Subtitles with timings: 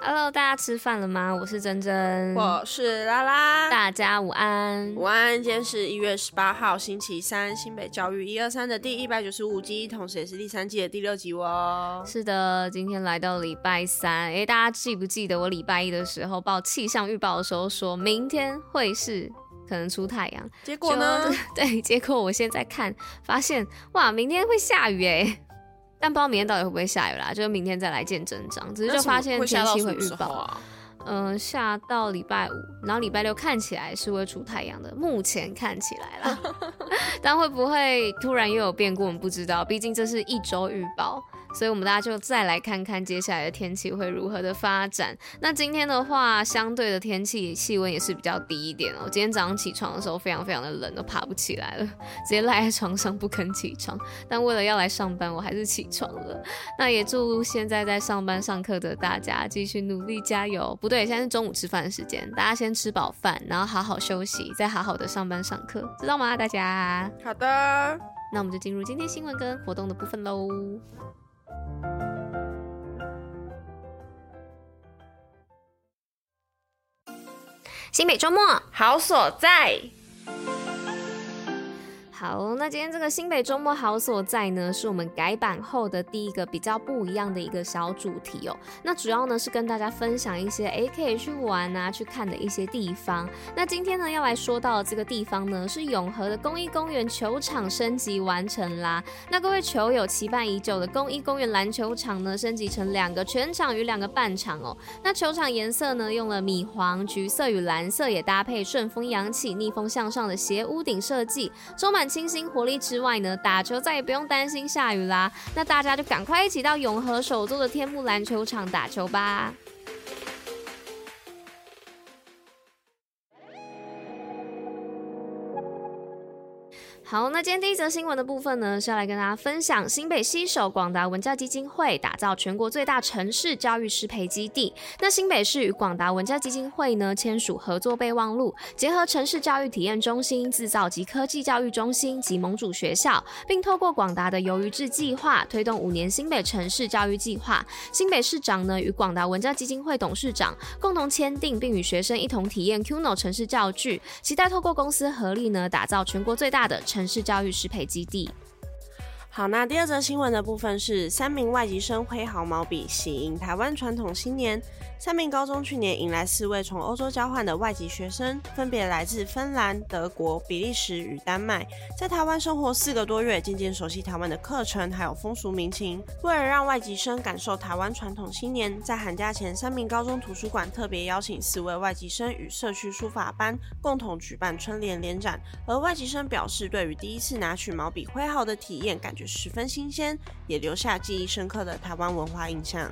[0.00, 1.34] Hello，大家吃饭了吗？
[1.34, 4.94] 我是珍珍，我是拉拉，大家午安。
[4.94, 12.04] 午安，今天是一月十八号，星期三，新北教育一二三的第一百九十五集，同时也是第三季的第六集哦。
[12.06, 19.28] 是的，今天来到礼拜三，哎，大家记不记得我礼拜一的时候报气象预报的时候，说明天会是
[19.68, 20.48] 可能出太阳？
[20.62, 21.28] 结果呢？
[21.56, 25.40] 对，结果我现在看发现，哇，明天会下雨哎。
[25.98, 28.74] 但不知道明天到底会不会下雨啦，就是明天再来见真章。
[28.74, 30.48] 只是就发现天气会预报，
[31.06, 32.52] 嗯、呃，下到礼拜五，
[32.86, 36.38] 然后礼拜六看起来是会出太阳的，目前看起来啦。
[37.22, 41.22] 但会不会突然又有变故，我们不知道，毕竟这是一周预报。
[41.54, 45.16] 所以，我们大家就再来看看接下来的天气会如何的发展。
[45.40, 49.08] 那今天的话，相对的天气气温也是比较低一点哦。
[49.10, 53.98] 今天早上起床的时候，非常非常的冷，都爬不起来了，直接赖在床上不肯起床。
[54.28, 56.42] 但为了要来上班，我还是起床了。
[56.78, 60.76] 那也祝现在在上班上课的大家继续努力加油。
[60.80, 66.36] 不对，现在是中午吃饭的时间，大家先吃饱饭，然后好好休息，再好好的上班上课，知道吗？
[66.36, 67.10] 大家。
[67.24, 67.98] 好的，
[68.32, 70.48] 那我们就进入今天新闻跟活动的部分喽。
[77.98, 79.97] 新北周末好所在。
[82.20, 88.56] 好，那今天这个新北周末好所在呢，是我们改版后的第一个比较不一样的一个小主题哦。
[88.82, 93.30] 那主要呢是跟大家分享一些诶可以去玩啊、去看的一些地方。
[93.54, 99.00] 那今天呢要来说到的这个地方呢，是永和的公益公园球场升级完成啦。
[99.30, 104.76] 那各位球友期盼已久的公益公园篮球场呢，升级成两个全场与两个半场哦。
[105.04, 115.30] 那球场颜色呢，用了米黄、橘色与蓝色，也搭配顺风扬起、逆风向上的斜屋顶设计，充满清新活力之外呢，打球再也不用担心下雨啦。
[115.54, 119.52] 那大家就赶快一起到永和首座的天幕篮球场打球吧。
[127.10, 134.74] 好，那今天第一则新闻的部分呢，是要来跟大家分享新北携手广达文教基金会，打造全国最大城市教育师培基地。
[135.00, 147.64] 那新北市与广达文教基金会呢签署合作备忘录，结合城市教育体验中心、制造及科技教育中心及盟主学校，并透过广达的游鱼制计划，推动五年新北城市教育计划。
[147.90, 156.97] 新北市长呢与广达文教基金会董事长共同签订，并与学生一同体验 QNO 城市教具，期待透过公司合力呢，打造全国最大的城。
[156.98, 158.28] 城市教育适配基地。
[159.30, 164.60] 好，那第二则新闻的部分是三名外籍生挥毫毛笔，喜迎台湾传统新年。
[165.00, 171.64] 三名高中去年迎来四位从欧洲交换的外籍学生，分别来自芬兰、德国、比利时与丹麦，
[171.96, 176.02] 在台湾生活四个多月，渐渐熟悉台湾的课程还有风俗民情。
[176.24, 185.40] 为了让外籍生感受台湾传统新年，在寒假前，三名高中图书馆特别邀请四位外籍生与社区书法班共同举办春联联展。
[185.64, 192.90] 而外籍生表示，对于第一次拿取毛笔挥毫的体验，感觉十分新鲜，也留下记忆深刻的台湾文化印象。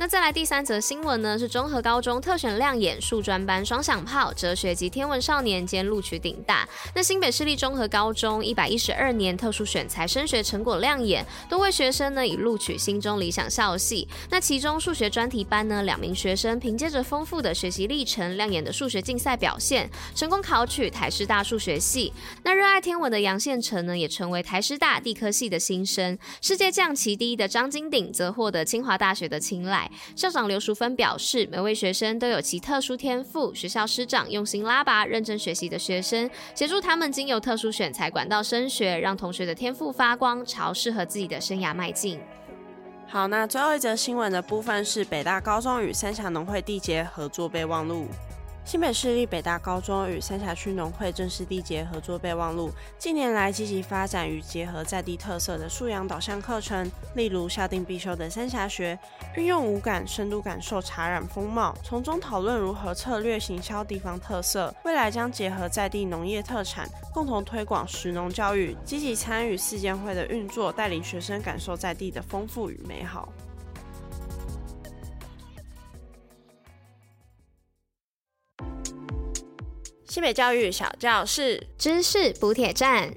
[0.00, 1.36] 那再来第三则新闻呢？
[1.36, 6.68] 是中和高中特选亮眼数专班双响炮，哲学及天文少年兼录取顶大。
[6.94, 14.06] 那新北市立中和高中一百一十二年特殊选才升学成果亮眼，多位学生呢已录取心中理想校系。
[14.30, 22.12] 那其中数学专题班呢，两名学生凭借着丰富的学习历程、亮眼的数学竞赛表现，成功考取台师大数学系。
[22.44, 26.16] 那热爱天文的杨宪成呢，也成为台师大地科系的新生。
[26.40, 29.87] 世界象棋第一的张金鼎则获得清华大学的青睐。
[30.14, 42.20] 校长刘淑芬表示，每位学生都有其特殊天赋，学校师长用心拉拔认真学习的学生，协助他们经由特殊选材管道升学，让同学的天赋发光，朝适合自己的生涯迈进。
[43.06, 48.06] 好，那最后一则新闻的部分是北大高中与三峡农会缔结合作备忘录。
[48.68, 52.70] 新北市立北大高中与三峡区农会正式缔结合作备忘录。
[52.98, 58.98] 近年来，积极发展与结合在地特色的素养导向课程，例如校定必修的三峡学，
[59.36, 64.74] 运用五感深度感受茶染风貌，从中讨论如何策略行销地方特色。
[64.84, 73.32] 未来将结合在地农业特产，共同推广食农教育，积极参与四建会的运作，带领学生感受在地的丰富与美好。
[80.18, 83.08] 新北教育小教室知识补铁站。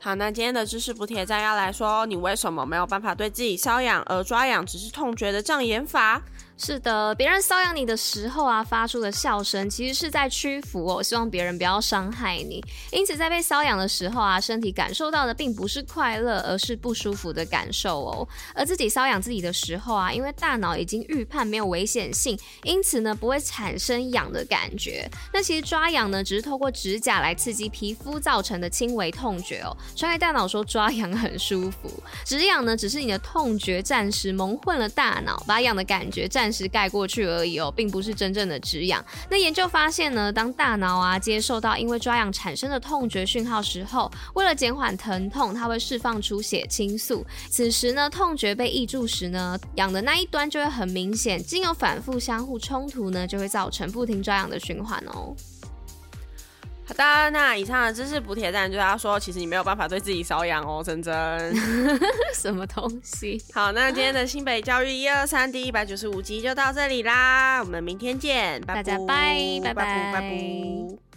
[0.00, 6.20] 好，那今天的知识补铁站要来说，你为什么没有办法对自己瘙痒而抓痒只是痛觉的障眼法？
[6.64, 12.64] 是的，别人搔痒你的时候啊，发出的笑声其实是在屈服哦，希望别人不要伤害你。
[12.92, 18.28] 因此，在被搔痒的时候啊，身体感受到的并不是快乐，而是不舒服的感受哦。
[18.54, 25.10] 而自己搔痒自己的时候啊，因为大脑已经预判没有危险性，因此呢，不会产生痒的感觉。
[25.32, 29.76] 那其实抓痒呢，只是透过指甲来刺激皮肤造成的轻微痛觉哦。
[29.96, 31.90] 传给大脑说抓痒很舒服，
[32.24, 39.04] 止痒呢，只是你的痛觉暂时蒙混了大脑，把痒的感觉暂时盖过去而已哦，并不是真正的止痒。
[39.30, 47.24] 那研究发现呢，当大脑啊接受到因为抓痒产生的痛觉讯号时候，为了减缓疼痛，它会释放出血清素。
[47.50, 51.42] 此时呢，痛觉被抑制时呢，痒的那一端就会很明显。
[51.42, 55.34] 经由反复相互冲突呢，就会造成不停抓痒的循环哦。
[56.92, 61.12] 好的，那以上的知识补铁站就是要说，其实你没有办法对自己瘙痒哦，真真。
[62.34, 63.42] 什么东西？
[63.54, 69.84] 好，那今天的新北教育一二三第一百九十五集就到这里啦，我们明天见，拜拜，大家拜拜拜拜。
[69.84, 71.11] 拜拜拜拜。